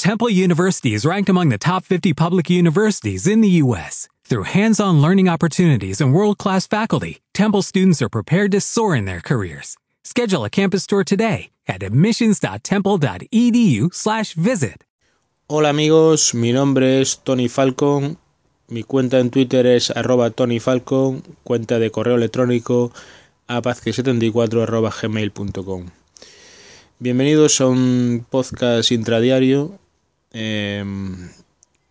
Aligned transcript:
Temple 0.00 0.30
University 0.30 0.94
is 0.94 1.04
ranked 1.04 1.28
among 1.28 1.50
the 1.50 1.58
top 1.58 1.84
50 1.84 2.14
public 2.14 2.48
universities 2.48 3.26
in 3.26 3.42
the 3.42 3.60
U.S. 3.60 4.08
Through 4.24 4.44
hands 4.44 4.80
on 4.80 5.02
learning 5.02 5.28
opportunities 5.28 6.00
and 6.00 6.14
world 6.14 6.38
class 6.38 6.66
faculty, 6.66 7.20
Temple 7.34 7.60
students 7.60 8.00
are 8.00 8.08
prepared 8.08 8.50
to 8.52 8.62
soar 8.62 8.96
in 8.96 9.04
their 9.04 9.20
careers. 9.20 9.76
Schedule 10.02 10.46
a 10.46 10.48
campus 10.48 10.86
tour 10.86 11.04
today 11.04 11.50
at 11.68 11.82
admissions.temple.edu/slash 11.82 14.32
visit. 14.32 14.84
Hola 15.50 15.68
amigos, 15.68 16.32
mi 16.32 16.52
nombre 16.52 17.02
es 17.02 17.22
Tony 17.22 17.48
Falcon. 17.48 18.16
Mi 18.68 18.84
cuenta 18.84 19.18
en 19.18 19.28
Twitter 19.28 19.66
es 19.66 19.90
arroba 19.90 20.30
Tony 20.30 20.60
Falcon, 20.60 21.22
cuenta 21.44 21.78
de 21.78 21.90
correo 21.90 22.14
electrónico 22.14 22.90
apazque74 23.48 24.62
arroba 24.62 24.90
gmail.com. 24.90 25.90
Bienvenidos 26.98 27.60
a 27.60 27.66
un 27.66 28.24
podcast 28.30 28.92
intradiario 28.92 29.78
eh, 30.32 30.84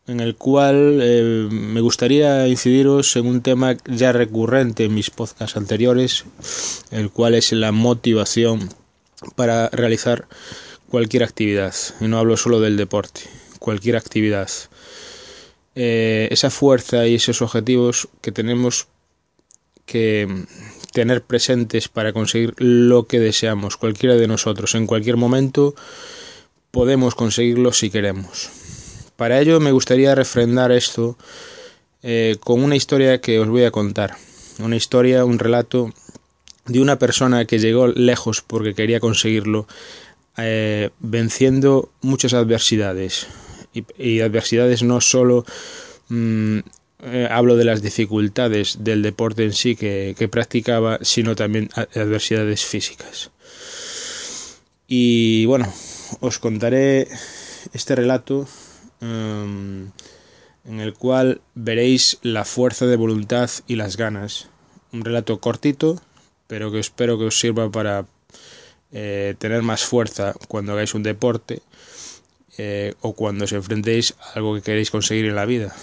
en 0.09 0.20
el 0.20 0.35
cual 0.35 0.99
eh, 1.02 1.47
me 1.52 1.81
gustaría 1.81 2.47
incidiros 2.47 3.16
en 3.16 3.27
un 3.27 3.41
tema 3.41 3.77
ya 3.85 4.11
recurrente 4.11 4.85
en 4.85 4.95
mis 4.95 5.11
podcasts 5.11 5.55
anteriores, 5.55 6.25
el 6.89 7.11
cual 7.11 7.35
es 7.35 7.52
la 7.52 7.71
motivación 7.71 8.70
para 9.35 9.70
realizar 9.70 10.27
cualquier 10.89 11.23
actividad. 11.23 11.75
Y 12.02 12.07
no 12.07 12.17
hablo 12.17 12.38
solo 12.38 12.59
del 12.59 12.75
deporte, 12.75 13.21
cualquier 13.59 13.97
actividad. 13.97 14.49
Eh, 15.75 16.27
esa 16.31 16.49
fuerza 16.49 17.05
y 17.05 17.16
esos 17.16 17.44
objetivos 17.44 18.08
que 18.21 18.31
tenemos 18.31 18.88
que 19.85 20.27
tener 20.91 21.21
presentes 21.21 21.88
para 21.88 22.13
conseguir 22.13 22.55
lo 22.58 23.05
que 23.05 23.19
deseamos, 23.19 23.77
cualquiera 23.77 24.16
de 24.16 24.27
nosotros, 24.27 24.73
en 24.73 24.88
cualquier 24.88 25.17
momento 25.17 25.75
podemos 26.72 27.16
conseguirlo 27.16 27.73
si 27.73 27.90
queremos. 27.90 28.50
Para 29.16 29.40
ello 29.40 29.59
me 29.59 29.72
gustaría 29.72 30.16
refrendar 30.16 30.72
esto 30.72 31.18
eh, 32.03 32.38
con 32.39 32.64
una 32.64 32.76
historia 32.76 33.20
que 33.20 33.39
os 33.39 33.50
voy 33.50 33.64
a 33.64 33.72
contar. 33.72 34.16
Una 34.59 34.76
historia, 34.76 35.26
un 35.26 35.39
relato 35.39 35.92
de 36.66 36.80
una 36.80 37.00
persona 37.00 37.45
que 37.45 37.59
llegó 37.59 37.88
lejos 37.88 38.42
porque 38.42 38.73
quería 38.73 39.00
conseguirlo, 39.00 39.67
eh, 40.38 40.92
venciendo 41.00 41.92
muchas 42.02 42.34
adversidades. 42.34 43.28
Y, 43.98 44.22
adversidades 44.22 44.81
no 44.81 45.00
solo 45.00 45.45
mm, 46.08 46.59
eh, 47.04 47.28
hablo 47.30 47.56
de 47.56 47.66
las 47.66 47.81
dificultades 47.81 48.78
del 48.83 49.04
deporte 49.04 49.44
en 49.44 49.54
sí 49.54 49.76
que, 49.76 50.16
que 50.17 50.28
practicaba, 50.28 51.00
sino 51.02 51.36
también 51.36 51.70
adversidades 51.76 52.66
físicas. 52.66 53.31
Y 54.88 55.45
bueno, 55.45 55.72
os 56.19 56.39
contaré 56.39 57.07
este 57.73 57.95
relato 57.95 58.47
um, 59.02 59.89
en 60.65 60.79
el 60.79 60.93
cual 60.93 61.41
veréis 61.55 62.19
la 62.21 62.45
fuerza 62.45 62.85
de 62.85 62.95
voluntad 62.95 63.49
y 63.67 63.75
las 63.75 63.97
ganas. 63.97 64.49
Un 64.91 65.05
relato 65.05 65.39
cortito, 65.39 66.02
pero 66.47 66.71
que 66.71 66.80
espero 66.80 67.17
que 67.17 67.25
os 67.25 67.39
sirva 67.39 67.69
para 67.71 68.05
eh, 68.91 69.35
tener 69.37 69.61
más 69.61 69.83
fuerza 69.83 70.33
cuando 70.47 70.73
hagáis 70.73 70.93
un 70.93 71.03
deporte 71.03 71.61
eh, 72.57 72.93
o 73.02 73.13
cuando 73.13 73.45
os 73.45 73.53
enfrentéis 73.53 74.15
a 74.19 74.33
algo 74.33 74.55
que 74.55 74.61
queréis 74.61 74.91
conseguir 74.91 75.25
en 75.25 75.35
la 75.35 75.45
vida. 75.45 75.75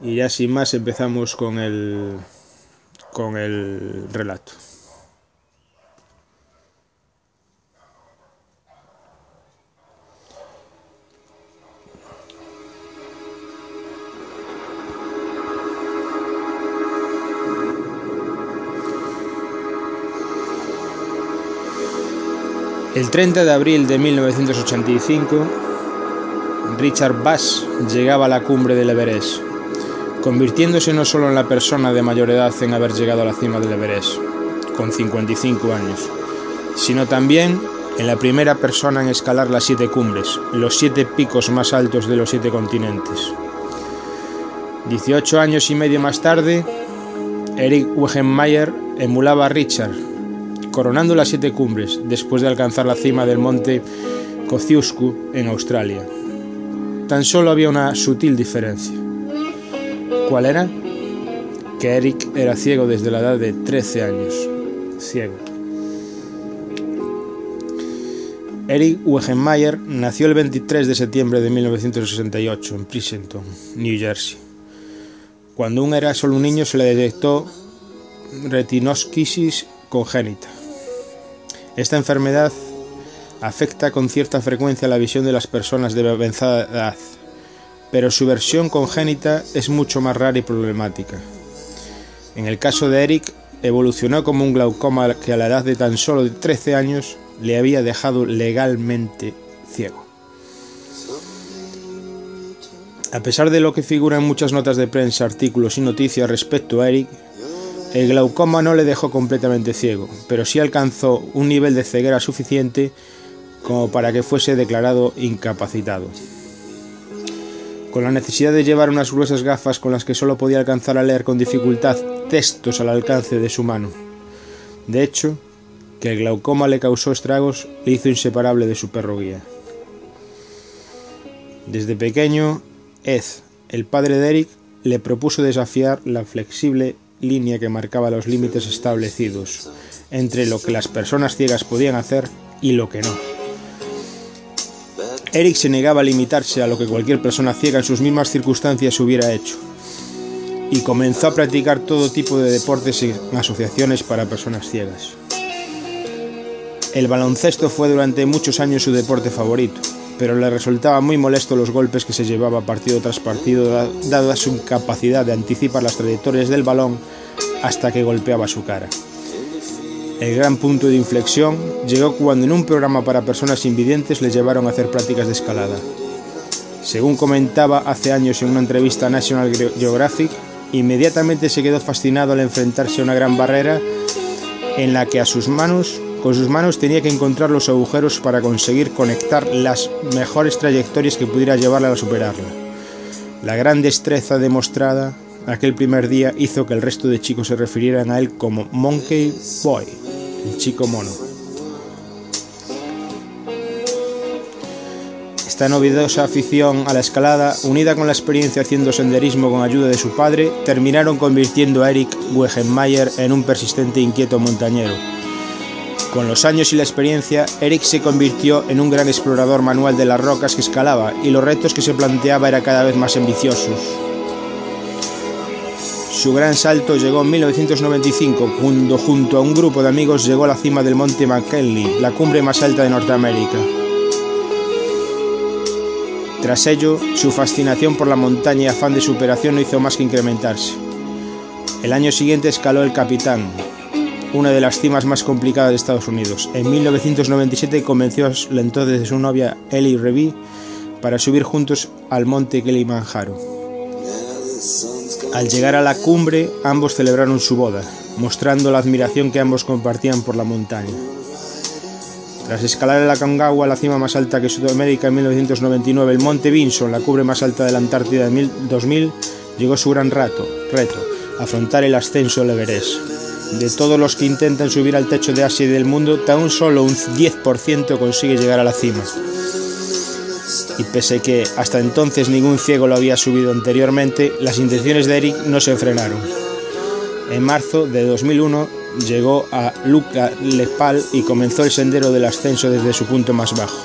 Y 0.00 0.16
ya 0.16 0.28
sin 0.28 0.52
más 0.52 0.74
empezamos 0.74 1.36
con 1.36 1.58
el, 1.58 2.18
con 3.12 3.36
el 3.36 4.06
relato. 4.12 4.52
El 22.94 23.10
30 23.10 23.44
de 23.44 23.52
abril 23.52 23.88
de 23.88 23.98
1985, 23.98 25.46
Richard 26.78 27.24
Bass 27.24 27.66
llegaba 27.92 28.26
a 28.26 28.28
la 28.28 28.44
cumbre 28.44 28.76
del 28.76 28.88
Everest, 28.88 29.40
convirtiéndose 30.20 30.92
no 30.92 31.04
solo 31.04 31.28
en 31.28 31.34
la 31.34 31.48
persona 31.48 31.92
de 31.92 32.02
mayor 32.02 32.30
edad 32.30 32.54
en 32.60 32.72
haber 32.72 32.92
llegado 32.92 33.22
a 33.22 33.24
la 33.24 33.32
cima 33.32 33.58
del 33.58 33.72
Everest, 33.72 34.12
con 34.76 34.92
55 34.92 35.72
años, 35.72 36.08
sino 36.76 37.06
también 37.06 37.60
en 37.98 38.06
la 38.06 38.14
primera 38.14 38.54
persona 38.54 39.02
en 39.02 39.08
escalar 39.08 39.50
las 39.50 39.64
siete 39.64 39.88
cumbres, 39.88 40.38
los 40.52 40.78
siete 40.78 41.04
picos 41.04 41.50
más 41.50 41.72
altos 41.72 42.06
de 42.06 42.14
los 42.14 42.30
siete 42.30 42.50
continentes. 42.50 43.32
18 44.88 45.40
años 45.40 45.68
y 45.68 45.74
medio 45.74 45.98
más 45.98 46.20
tarde, 46.20 46.64
Eric 47.56 47.88
Wegenmayer 47.96 48.72
emulaba 48.98 49.46
a 49.46 49.48
Richard 49.48 50.03
coronando 50.74 51.14
las 51.14 51.28
siete 51.28 51.52
cumbres 51.52 52.00
después 52.04 52.42
de 52.42 52.48
alcanzar 52.48 52.84
la 52.84 52.96
cima 52.96 53.24
del 53.24 53.38
monte 53.38 53.80
Kosciuszko 54.48 55.30
en 55.32 55.46
Australia. 55.46 56.04
Tan 57.06 57.24
solo 57.24 57.52
había 57.52 57.68
una 57.68 57.94
sutil 57.94 58.36
diferencia. 58.36 58.96
¿Cuál 60.28 60.46
era? 60.46 60.68
Que 61.78 61.90
Eric 61.90 62.36
era 62.36 62.56
ciego 62.56 62.88
desde 62.88 63.12
la 63.12 63.20
edad 63.20 63.38
de 63.38 63.52
13 63.52 64.02
años. 64.02 64.34
Ciego. 64.98 65.34
Eric 68.66 68.98
Wegenmayer 69.04 69.78
nació 69.78 70.26
el 70.26 70.34
23 70.34 70.88
de 70.88 70.94
septiembre 70.96 71.40
de 71.40 71.50
1968 71.50 72.74
en 72.74 72.84
Princeton, 72.86 73.42
New 73.76 73.96
Jersey. 73.96 74.38
Cuando 75.54 75.82
aún 75.82 75.94
era 75.94 76.14
solo 76.14 76.34
un 76.34 76.42
niño 76.42 76.64
se 76.64 76.78
le 76.78 76.96
detectó 76.96 77.46
retinosquisis 78.48 79.66
congénita. 79.88 80.63
Esta 81.76 81.96
enfermedad 81.96 82.52
afecta 83.40 83.90
con 83.90 84.08
cierta 84.08 84.40
frecuencia 84.40 84.86
la 84.86 84.98
visión 84.98 85.24
de 85.24 85.32
las 85.32 85.46
personas 85.48 85.94
de 85.94 86.08
avanzada 86.08 86.64
edad, 86.64 86.96
pero 87.90 88.10
su 88.10 88.26
versión 88.26 88.68
congénita 88.68 89.42
es 89.54 89.68
mucho 89.68 90.00
más 90.00 90.16
rara 90.16 90.38
y 90.38 90.42
problemática. 90.42 91.18
En 92.36 92.46
el 92.46 92.58
caso 92.58 92.88
de 92.88 93.02
Eric, 93.02 93.32
evolucionó 93.62 94.22
como 94.22 94.44
un 94.44 94.52
glaucoma 94.52 95.14
que 95.14 95.32
a 95.32 95.36
la 95.36 95.46
edad 95.46 95.64
de 95.64 95.74
tan 95.74 95.96
solo 95.96 96.30
13 96.30 96.74
años 96.74 97.16
le 97.42 97.58
había 97.58 97.82
dejado 97.82 98.24
legalmente 98.24 99.34
ciego. 99.68 100.04
A 103.12 103.20
pesar 103.20 103.50
de 103.50 103.60
lo 103.60 103.72
que 103.72 103.82
figura 103.82 104.16
en 104.16 104.24
muchas 104.24 104.52
notas 104.52 104.76
de 104.76 104.88
prensa, 104.88 105.24
artículos 105.24 105.78
y 105.78 105.80
noticias 105.80 106.28
respecto 106.28 106.80
a 106.80 106.88
Eric, 106.88 107.08
el 107.94 108.08
glaucoma 108.08 108.60
no 108.60 108.74
le 108.74 108.84
dejó 108.84 109.12
completamente 109.12 109.72
ciego, 109.72 110.08
pero 110.28 110.44
sí 110.44 110.58
alcanzó 110.58 111.20
un 111.32 111.48
nivel 111.48 111.76
de 111.76 111.84
ceguera 111.84 112.18
suficiente 112.18 112.90
como 113.62 113.90
para 113.90 114.12
que 114.12 114.24
fuese 114.24 114.56
declarado 114.56 115.14
incapacitado. 115.16 116.08
Con 117.92 118.02
la 118.02 118.10
necesidad 118.10 118.52
de 118.52 118.64
llevar 118.64 118.90
unas 118.90 119.12
gruesas 119.12 119.44
gafas 119.44 119.78
con 119.78 119.92
las 119.92 120.04
que 120.04 120.16
solo 120.16 120.36
podía 120.36 120.58
alcanzar 120.58 120.98
a 120.98 121.04
leer 121.04 121.22
con 121.22 121.38
dificultad 121.38 121.96
textos 122.28 122.80
al 122.80 122.88
alcance 122.88 123.38
de 123.38 123.48
su 123.48 123.62
mano. 123.62 123.90
De 124.88 125.04
hecho, 125.04 125.38
que 126.00 126.10
el 126.12 126.18
glaucoma 126.18 126.66
le 126.66 126.80
causó 126.80 127.12
estragos 127.12 127.68
le 127.86 127.92
hizo 127.92 128.08
inseparable 128.08 128.66
de 128.66 128.74
su 128.74 128.88
perro 128.88 129.18
guía. 129.18 129.40
Desde 131.68 131.94
pequeño, 131.94 132.60
Ed, 133.04 133.22
el 133.68 133.84
padre 133.84 134.18
de 134.18 134.30
Eric, 134.30 134.48
le 134.82 134.98
propuso 134.98 135.44
desafiar 135.44 136.00
la 136.04 136.24
flexible 136.24 136.96
línea 137.24 137.58
que 137.58 137.68
marcaba 137.68 138.10
los 138.10 138.26
límites 138.26 138.66
establecidos 138.66 139.70
entre 140.10 140.46
lo 140.46 140.60
que 140.60 140.70
las 140.70 140.88
personas 140.88 141.36
ciegas 141.36 141.64
podían 141.64 141.96
hacer 141.96 142.28
y 142.60 142.72
lo 142.72 142.88
que 142.88 143.02
no. 143.02 143.14
Eric 145.32 145.56
se 145.56 145.68
negaba 145.68 146.02
a 146.02 146.04
limitarse 146.04 146.62
a 146.62 146.68
lo 146.68 146.78
que 146.78 146.86
cualquier 146.86 147.20
persona 147.20 147.54
ciega 147.54 147.80
en 147.80 147.84
sus 147.84 148.00
mismas 148.00 148.30
circunstancias 148.30 149.00
hubiera 149.00 149.32
hecho 149.32 149.56
y 150.70 150.80
comenzó 150.80 151.26
a 151.26 151.34
practicar 151.34 151.80
todo 151.80 152.10
tipo 152.10 152.38
de 152.38 152.50
deportes 152.50 153.02
en 153.02 153.36
asociaciones 153.36 154.02
para 154.02 154.26
personas 154.26 154.70
ciegas. 154.70 155.14
El 156.94 157.08
baloncesto 157.08 157.68
fue 157.68 157.88
durante 157.88 158.24
muchos 158.26 158.60
años 158.60 158.84
su 158.84 158.92
deporte 158.92 159.30
favorito, 159.30 159.80
pero 160.18 160.36
le 160.36 160.50
resultaba 160.50 161.00
muy 161.00 161.16
molesto 161.16 161.56
los 161.56 161.70
golpes 161.70 162.04
que 162.04 162.12
se 162.12 162.24
llevaba 162.24 162.60
partido 162.60 163.00
tras 163.00 163.20
partido, 163.20 163.88
dada 164.04 164.36
su 164.36 164.50
incapacidad 164.50 165.26
de 165.26 165.32
anticipar 165.32 165.82
las 165.82 165.96
trayectorias 165.96 166.48
del 166.48 166.62
balón 166.62 166.98
hasta 167.62 167.92
que 167.92 168.04
golpeaba 168.04 168.46
su 168.46 168.64
cara. 168.64 168.88
El 170.20 170.36
gran 170.36 170.56
punto 170.56 170.86
de 170.86 170.94
inflexión 170.94 171.56
llegó 171.86 172.14
cuando 172.14 172.46
en 172.46 172.52
un 172.52 172.64
programa 172.64 173.02
para 173.02 173.22
personas 173.22 173.66
invidentes 173.66 174.22
le 174.22 174.30
llevaron 174.30 174.66
a 174.66 174.70
hacer 174.70 174.90
prácticas 174.90 175.26
de 175.26 175.32
escalada. 175.32 175.76
Según 176.82 177.16
comentaba 177.16 177.78
hace 177.78 178.12
años 178.12 178.40
en 178.42 178.50
una 178.50 178.60
entrevista 178.60 179.06
a 179.06 179.10
National 179.10 179.52
Geographic, 179.54 180.30
inmediatamente 180.72 181.48
se 181.48 181.62
quedó 181.62 181.80
fascinado 181.80 182.32
al 182.32 182.40
enfrentarse 182.40 183.00
a 183.00 183.04
una 183.04 183.14
gran 183.14 183.36
barrera 183.36 183.80
en 184.76 184.92
la 184.92 185.06
que 185.06 185.20
a 185.20 185.24
sus 185.24 185.48
manos 185.48 186.00
Con 186.24 186.34
sus 186.34 186.48
manos 186.48 186.78
tenía 186.78 187.02
que 187.02 187.10
encontrar 187.10 187.50
los 187.50 187.68
agujeros 187.68 188.18
para 188.18 188.40
conseguir 188.40 188.92
conectar 188.92 189.46
las 189.46 189.90
mejores 190.14 190.58
trayectorias 190.58 191.18
que 191.18 191.26
pudiera 191.26 191.56
llevarla 191.56 191.92
a 191.92 191.96
superarla. 191.96 192.48
La 193.42 193.56
gran 193.56 193.82
destreza 193.82 194.38
demostrada 194.38 195.14
aquel 195.44 195.74
primer 195.74 196.08
día 196.08 196.32
hizo 196.38 196.64
que 196.64 196.72
el 196.72 196.80
resto 196.80 197.08
de 197.08 197.20
chicos 197.20 197.48
se 197.48 197.56
refirieran 197.56 198.10
a 198.10 198.18
él 198.18 198.38
como 198.38 198.66
Monkey 198.72 199.34
Boy, 199.64 199.84
el 200.46 200.56
chico 200.56 200.86
mono. 200.86 201.10
Esta 205.46 205.68
novedosa 205.68 206.24
afición 206.24 206.84
a 206.86 206.94
la 206.94 207.00
escalada, 207.00 207.54
unida 207.64 207.94
con 207.94 208.06
la 208.06 208.14
experiencia 208.14 208.62
haciendo 208.62 208.94
senderismo 208.94 209.50
con 209.50 209.60
ayuda 209.60 209.88
de 209.88 209.98
su 209.98 210.16
padre, 210.16 210.50
terminaron 210.64 211.18
convirtiendo 211.18 211.84
a 211.84 211.90
Eric 211.90 212.08
Wegenmayer 212.32 213.10
en 213.18 213.30
un 213.30 213.42
persistente 213.42 214.00
e 214.00 214.04
inquieto 214.04 214.38
montañero. 214.38 214.94
Con 216.14 216.28
los 216.28 216.44
años 216.44 216.72
y 216.72 216.76
la 216.76 216.84
experiencia, 216.84 217.44
Eric 217.60 217.82
se 217.82 218.00
convirtió 218.00 218.64
en 218.70 218.80
un 218.80 218.88
gran 218.88 219.08
explorador 219.08 219.62
manual 219.62 219.96
de 219.96 220.04
las 220.04 220.20
rocas 220.20 220.54
que 220.54 220.60
escalaba 220.60 221.12
y 221.24 221.30
los 221.30 221.42
retos 221.42 221.74
que 221.74 221.82
se 221.82 221.92
planteaba 221.92 222.46
eran 222.46 222.62
cada 222.62 222.84
vez 222.84 222.94
más 222.94 223.16
ambiciosos. 223.16 223.80
Su 226.12 226.32
gran 226.32 226.54
salto 226.54 226.94
llegó 226.94 227.22
en 227.22 227.30
1995, 227.30 228.58
cuando 228.62 228.96
junto 228.96 229.38
a 229.38 229.40
un 229.40 229.54
grupo 229.54 229.82
de 229.82 229.88
amigos 229.88 230.24
llegó 230.24 230.44
a 230.44 230.48
la 230.48 230.54
cima 230.54 230.84
del 230.84 230.94
monte 230.94 231.26
McKinley, 231.26 231.98
la 232.00 232.12
cumbre 232.12 232.42
más 232.42 232.62
alta 232.62 232.84
de 232.84 232.90
Norteamérica. 232.90 233.58
Tras 236.42 236.64
ello, 236.68 236.96
su 237.16 237.32
fascinación 237.32 237.96
por 237.96 238.06
la 238.06 238.14
montaña 238.14 238.62
y 238.62 238.66
afán 238.68 238.94
de 238.94 239.00
superación 239.00 239.56
no 239.56 239.60
hizo 239.60 239.80
más 239.80 239.96
que 239.96 240.04
incrementarse. 240.04 240.74
El 241.82 241.92
año 241.92 242.12
siguiente 242.12 242.48
escaló 242.48 242.84
el 242.84 242.92
Capitán, 242.92 243.50
una 244.34 244.50
de 244.50 244.60
las 244.60 244.80
cimas 244.80 245.04
más 245.04 245.22
complicadas 245.22 245.70
de 245.70 245.76
Estados 245.76 246.08
Unidos. 246.08 246.50
En 246.54 246.68
1997 246.68 247.82
convenció 247.84 248.26
a 248.26 248.32
la 248.50 248.60
entonces 248.60 249.08
su 249.08 249.18
novia 249.18 249.56
Ellie 249.70 249.96
Revy 249.96 250.34
para 251.00 251.18
subir 251.18 251.44
juntos 251.44 251.88
al 252.10 252.26
monte 252.26 252.62
Kilimanjaro. 252.62 253.38
Al 255.34 255.48
llegar 255.48 255.76
a 255.76 255.82
la 255.82 255.94
cumbre, 255.94 256.50
ambos 256.64 256.94
celebraron 256.94 257.40
su 257.40 257.56
boda, 257.56 257.82
mostrando 258.18 258.70
la 258.70 258.78
admiración 258.78 259.30
que 259.30 259.40
ambos 259.40 259.64
compartían 259.64 260.22
por 260.22 260.36
la 260.36 260.44
montaña. 260.44 260.94
Tras 262.46 262.62
escalar 262.62 263.02
el 263.02 263.10
Aconcagua, 263.10 263.66
la 263.66 263.76
cima 263.76 263.98
más 263.98 264.16
alta 264.16 264.40
que 264.40 264.48
Sudamérica 264.48 265.08
en 265.08 265.14
1999, 265.14 266.12
el 266.12 266.18
Monte 266.18 266.50
Vinson, 266.50 266.92
la 266.92 267.00
cumbre 267.00 267.24
más 267.24 267.42
alta 267.42 267.64
de 267.64 267.72
la 267.72 267.78
Antártida 267.78 268.26
en 268.26 268.68
2000, 268.68 269.12
llegó 269.58 269.76
su 269.76 269.90
gran 269.90 270.10
rato, 270.10 270.46
reto, 270.72 271.00
afrontar 271.40 271.84
el 271.84 271.94
ascenso 271.94 272.42
al 272.42 272.50
Everest. 272.50 273.23
De 273.52 273.70
todos 273.70 273.98
los 273.98 274.16
que 274.16 274.24
intentan 274.24 274.70
subir 274.70 274.96
al 274.96 275.08
techo 275.08 275.32
de 275.32 275.44
Asia 275.44 275.66
y 275.66 275.68
del 275.68 275.84
mundo, 275.84 276.20
tan 276.20 276.50
solo 276.50 276.82
un 276.82 276.94
10% 276.94 277.98
consigue 277.98 278.36
llegar 278.36 278.58
a 278.58 278.64
la 278.64 278.72
cima. 278.72 279.04
Y 280.78 280.82
pese 280.84 281.20
que 281.20 281.44
hasta 281.56 281.78
entonces 281.78 282.28
ningún 282.28 282.58
ciego 282.58 282.86
lo 282.86 282.96
había 282.96 283.16
subido 283.16 283.52
anteriormente, 283.52 284.32
las 284.40 284.58
intenciones 284.58 285.06
de 285.06 285.16
Eric 285.16 285.36
no 285.46 285.60
se 285.60 285.76
frenaron. 285.76 286.18
En 287.30 287.42
marzo 287.42 287.86
de 287.86 288.04
2001, 288.04 288.68
llegó 289.06 289.46
a 289.52 289.72
Luca 289.84 290.30
Lepal 290.42 291.02
y 291.12 291.22
comenzó 291.22 291.64
el 291.64 291.70
sendero 291.70 292.10
del 292.12 292.24
ascenso 292.24 292.70
desde 292.70 292.92
su 292.92 293.06
punto 293.06 293.32
más 293.32 293.56
bajo. 293.56 293.78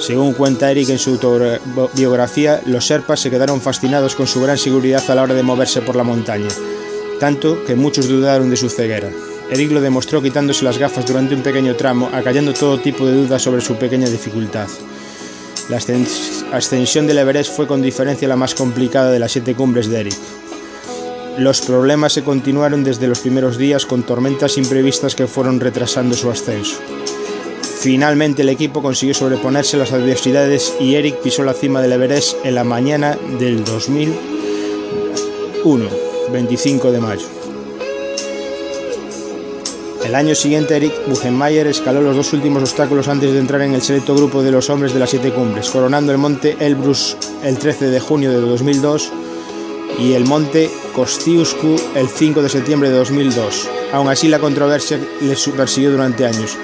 Según 0.00 0.32
cuenta 0.32 0.70
Eric 0.70 0.88
en 0.88 0.98
su 0.98 1.10
autobiografía, 1.10 2.62
los 2.66 2.86
Serpas 2.86 3.20
se 3.20 3.30
quedaron 3.30 3.60
fascinados 3.60 4.14
con 4.14 4.26
su 4.26 4.40
gran 4.40 4.58
seguridad 4.58 5.08
a 5.08 5.14
la 5.14 5.22
hora 5.22 5.34
de 5.34 5.42
moverse 5.42 5.82
por 5.82 5.94
la 5.94 6.04
montaña, 6.04 6.48
tanto 7.20 7.64
que 7.64 7.76
muchos 7.76 8.08
dudaron 8.08 8.50
de 8.50 8.56
su 8.56 8.68
ceguera. 8.68 9.08
Eric 9.50 9.70
lo 9.70 9.80
demostró 9.80 10.20
quitándose 10.22 10.64
las 10.64 10.78
gafas 10.78 11.06
durante 11.06 11.34
un 11.34 11.42
pequeño 11.42 11.76
tramo, 11.76 12.08
acallando 12.12 12.52
todo 12.52 12.80
tipo 12.80 13.06
de 13.06 13.14
dudas 13.14 13.42
sobre 13.42 13.60
su 13.60 13.76
pequeña 13.76 14.08
dificultad. 14.08 14.66
La 15.68 15.78
ascensión 16.56 17.06
del 17.06 17.18
Everest 17.18 17.54
fue 17.54 17.68
con 17.68 17.82
diferencia 17.82 18.26
la 18.26 18.36
más 18.36 18.56
complicada 18.56 19.12
de 19.12 19.20
las 19.20 19.32
siete 19.32 19.54
cumbres 19.54 19.88
de 19.88 20.00
Eric. 20.00 20.16
Los 21.38 21.60
problemas 21.60 22.12
se 22.12 22.24
continuaron 22.24 22.82
desde 22.82 23.06
los 23.06 23.20
primeros 23.20 23.56
días 23.56 23.86
con 23.86 24.02
tormentas 24.02 24.58
imprevistas 24.58 25.14
que 25.14 25.28
fueron 25.28 25.60
retrasando 25.60 26.16
su 26.16 26.28
ascenso. 26.30 26.78
Finalmente 27.80 28.42
el 28.42 28.48
equipo 28.48 28.82
consiguió 28.82 29.14
sobreponerse 29.14 29.76
a 29.76 29.80
las 29.80 29.92
adversidades 29.92 30.74
y 30.80 30.96
Eric 30.96 31.20
pisó 31.22 31.44
la 31.44 31.54
cima 31.54 31.80
del 31.80 31.92
Everest 31.92 32.34
en 32.44 32.56
la 32.56 32.64
mañana 32.64 33.16
del 33.38 33.64
2001, 33.64 36.09
25 36.32 36.92
de 36.92 37.00
mayo. 37.00 37.26
El 40.04 40.14
año 40.14 40.34
siguiente 40.34 40.76
Eric 40.76 40.92
Buchenmayer 41.06 41.66
escaló 41.66 42.00
los 42.00 42.16
dos 42.16 42.32
últimos 42.32 42.62
obstáculos 42.62 43.06
antes 43.06 43.32
de 43.32 43.38
entrar 43.38 43.62
en 43.62 43.74
el 43.74 43.82
selecto 43.82 44.14
grupo 44.14 44.42
de 44.42 44.50
los 44.50 44.68
hombres 44.70 44.92
de 44.92 44.98
las 44.98 45.10
siete 45.10 45.30
cumbres, 45.30 45.70
coronando 45.70 46.10
el 46.10 46.18
monte 46.18 46.56
Elbrus 46.58 47.16
el 47.44 47.58
13 47.58 47.90
de 47.90 48.00
junio 48.00 48.30
de 48.30 48.40
2002 48.40 49.12
y 49.98 50.14
el 50.14 50.24
monte 50.24 50.70
Kostiusku 50.94 51.76
el 51.94 52.08
5 52.08 52.42
de 52.42 52.48
septiembre 52.48 52.90
de 52.90 52.96
2002. 52.96 53.68
Aún 53.92 54.08
así, 54.08 54.28
la 54.28 54.38
controversia 54.38 54.98
les 55.20 55.48
persiguió 55.48 55.92
durante 55.92 56.26
años. 56.26 56.56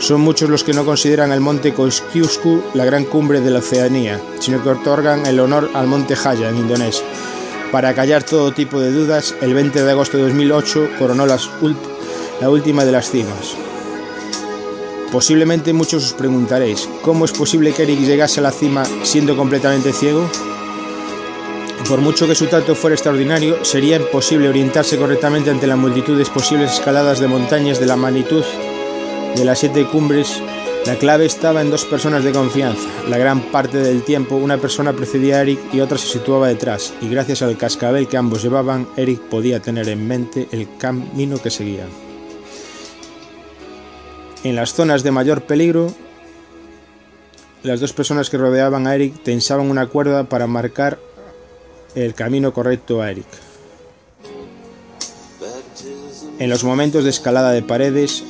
Son 0.00 0.20
muchos 0.20 0.48
los 0.48 0.64
que 0.64 0.72
no 0.72 0.84
consideran 0.84 1.30
el 1.30 1.40
monte 1.40 1.74
Kostiusku 1.74 2.62
la 2.74 2.84
gran 2.84 3.04
cumbre 3.04 3.40
de 3.40 3.50
la 3.50 3.58
Oceanía, 3.58 4.20
sino 4.40 4.62
que 4.62 4.70
otorgan 4.70 5.26
el 5.26 5.40
honor 5.40 5.70
al 5.74 5.86
monte 5.86 6.16
Jaya 6.16 6.48
en 6.48 6.56
Indonesia. 6.56 7.04
Para 7.72 7.94
callar 7.94 8.22
todo 8.22 8.52
tipo 8.52 8.80
de 8.80 8.90
dudas, 8.90 9.34
el 9.42 9.52
20 9.52 9.84
de 9.84 9.90
agosto 9.90 10.16
de 10.16 10.22
2008 10.24 10.88
coronó 10.98 11.26
la 11.26 12.50
última 12.50 12.84
de 12.86 12.92
las 12.92 13.10
cimas. 13.10 13.56
Posiblemente 15.12 15.74
muchos 15.74 16.04
os 16.06 16.12
preguntaréis, 16.14 16.88
¿cómo 17.02 17.26
es 17.26 17.32
posible 17.32 17.72
que 17.72 17.82
Eric 17.82 18.00
llegase 18.00 18.40
a 18.40 18.44
la 18.44 18.52
cima 18.52 18.84
siendo 19.02 19.36
completamente 19.36 19.92
ciego? 19.92 20.30
Por 21.88 22.00
mucho 22.00 22.26
que 22.26 22.34
su 22.34 22.46
trato 22.46 22.74
fuera 22.74 22.94
extraordinario, 22.94 23.64
sería 23.64 23.96
imposible 23.96 24.48
orientarse 24.48 24.96
correctamente 24.96 25.50
ante 25.50 25.66
la 25.66 25.76
multitud 25.76 26.16
de 26.16 26.24
posibles 26.24 26.72
escaladas 26.72 27.20
de 27.20 27.28
montañas 27.28 27.78
de 27.78 27.86
la 27.86 27.96
magnitud 27.96 28.44
de 29.36 29.44
las 29.44 29.58
siete 29.58 29.86
cumbres. 29.86 30.42
La 30.88 30.96
clave 30.96 31.26
estaba 31.26 31.60
en 31.60 31.70
dos 31.70 31.84
personas 31.84 32.24
de 32.24 32.32
confianza. 32.32 32.88
La 33.10 33.18
gran 33.18 33.42
parte 33.52 33.76
del 33.76 34.04
tiempo 34.04 34.36
una 34.36 34.56
persona 34.56 34.94
precedía 34.94 35.36
a 35.36 35.42
Eric 35.42 35.60
y 35.70 35.80
otra 35.82 35.98
se 35.98 36.06
situaba 36.06 36.48
detrás, 36.48 36.94
y 37.02 37.10
gracias 37.10 37.42
al 37.42 37.58
cascabel 37.58 38.08
que 38.08 38.16
ambos 38.16 38.42
llevaban, 38.42 38.88
Eric 38.96 39.20
podía 39.20 39.60
tener 39.60 39.86
en 39.90 40.08
mente 40.08 40.48
el 40.50 40.66
camino 40.78 41.42
que 41.42 41.50
seguían. 41.50 41.88
En 44.44 44.56
las 44.56 44.72
zonas 44.72 45.02
de 45.02 45.10
mayor 45.10 45.42
peligro, 45.42 45.92
las 47.62 47.80
dos 47.80 47.92
personas 47.92 48.30
que 48.30 48.38
rodeaban 48.38 48.86
a 48.86 48.94
Eric 48.94 49.22
tensaban 49.22 49.70
una 49.70 49.88
cuerda 49.88 50.24
para 50.24 50.46
marcar 50.46 50.98
el 51.96 52.14
camino 52.14 52.54
correcto 52.54 53.02
a 53.02 53.10
Eric. 53.10 53.26
En 56.38 56.48
los 56.48 56.64
momentos 56.64 57.04
de 57.04 57.10
escalada 57.10 57.50
de 57.50 57.60
paredes, 57.60 58.24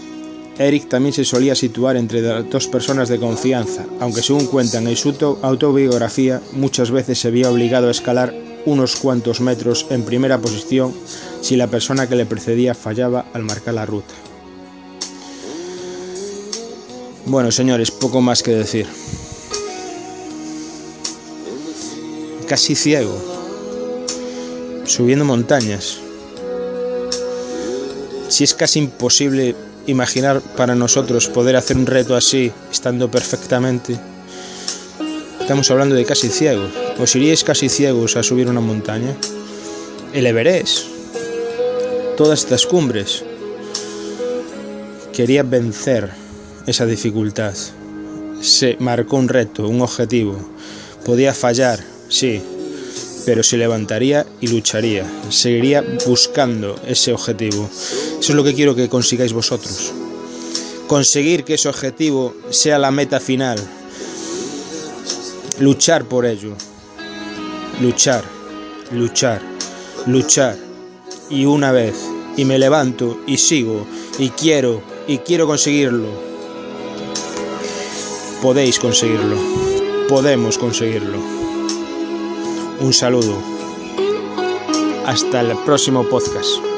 Eric 0.59 0.89
también 0.89 1.13
se 1.13 1.25
solía 1.25 1.55
situar 1.55 1.97
entre 1.97 2.21
dos 2.21 2.67
personas 2.67 3.09
de 3.09 3.21
confianza, 3.21 3.87
aunque 4.01 4.23
según 4.23 4.47
cuentan 4.47 4.89
en 4.89 4.97
su 4.97 5.11
autobiografía, 5.43 6.43
muchas 6.53 6.91
veces 6.91 7.21
se 7.21 7.31
veía 7.31 7.51
obligado 7.51 7.87
a 7.87 7.93
escalar 7.93 8.35
unos 8.67 8.97
cuantos 8.97 9.41
metros 9.41 9.87
en 9.91 10.03
primera 10.03 10.39
posición 10.39 10.93
si 11.41 11.57
la 11.57 11.69
persona 11.69 12.09
que 12.09 12.17
le 12.17 12.27
precedía 12.27 12.75
fallaba 12.75 13.27
al 13.33 13.45
marcar 13.45 13.75
la 13.75 13.87
ruta. 13.87 14.13
Bueno, 17.27 17.53
señores, 17.53 17.93
poco 17.93 18.21
más 18.21 18.43
que 18.43 18.51
decir. 18.51 18.87
Casi 22.49 22.75
ciego, 22.75 23.17
subiendo 24.87 25.25
montañas. 25.25 25.99
Si 28.29 28.45
es 28.45 28.55
casi 28.55 28.81
imposible 28.81 29.55
imaginar 29.89 30.41
para 30.57 30.75
nosotros 30.75 31.29
poder 31.29 31.57
hacer 31.57 31.77
un 31.77 31.87
reto 31.87 32.15
así, 32.15 32.53
estando 32.71 33.11
perfectamente, 33.11 33.99
estamos 35.41 35.71
hablando 35.71 35.95
de 35.95 36.05
casi 36.05 36.29
ciegos. 36.29 36.71
¿Os 36.99 37.17
iríais 37.17 37.43
casi 37.43 37.69
ciegos 37.69 38.17
a 38.17 38.23
subir 38.23 38.49
una 38.49 38.61
montaña? 38.61 39.17
El 40.13 40.27
Everest, 40.27 40.87
todas 42.17 42.41
estas 42.41 42.67
cumbres. 42.67 43.25
Quería 45.13 45.43
vencer 45.43 46.11
esa 46.67 46.87
dificultad. 46.87 47.55
Se 48.41 48.77
marcó 48.79 49.17
un 49.17 49.29
reto, 49.29 49.67
un 49.69 49.81
objetivo. 49.81 50.39
Podía 51.05 51.33
fallar, 51.33 51.81
sí, 52.09 52.43
pero 53.29 53.43
se 53.43 53.59
levantaría 53.59 54.25
y 54.41 54.47
lucharía. 54.47 55.07
Seguiría 55.29 55.85
buscando 56.07 56.81
ese 56.87 57.13
objetivo. 57.13 57.69
Eso 58.19 58.33
es 58.33 58.35
lo 58.35 58.43
que 58.43 58.55
quiero 58.55 58.75
que 58.75 58.89
consigáis 58.89 59.35
vosotros. 59.35 59.93
Conseguir 60.87 61.45
que 61.45 61.53
ese 61.53 61.69
objetivo 61.69 62.35
sea 62.49 62.79
la 62.79 62.91
meta 62.91 63.21
final. 63.21 63.59
Luchar 65.61 66.07
por 66.07 66.25
ello. 66.25 66.55
Luchar, 67.83 68.25
luchar, 68.93 69.43
luchar. 70.07 70.57
Y 71.29 71.45
una 71.45 71.71
vez, 71.71 71.97
y 72.35 72.47
me 72.47 72.59
levanto 72.59 73.21
y 73.27 73.37
sigo, 73.37 73.87
y 74.19 74.31
quiero, 74.31 74.81
y 75.07 75.19
quiero 75.19 75.47
conseguirlo. 75.47 76.09
Podéis 78.41 78.79
conseguirlo. 78.79 79.37
Podemos 80.09 80.57
conseguirlo. 80.57 81.38
Un 82.81 82.93
saludo. 82.93 83.37
Hasta 85.05 85.41
el 85.41 85.57
próximo 85.65 86.05
podcast. 86.05 86.78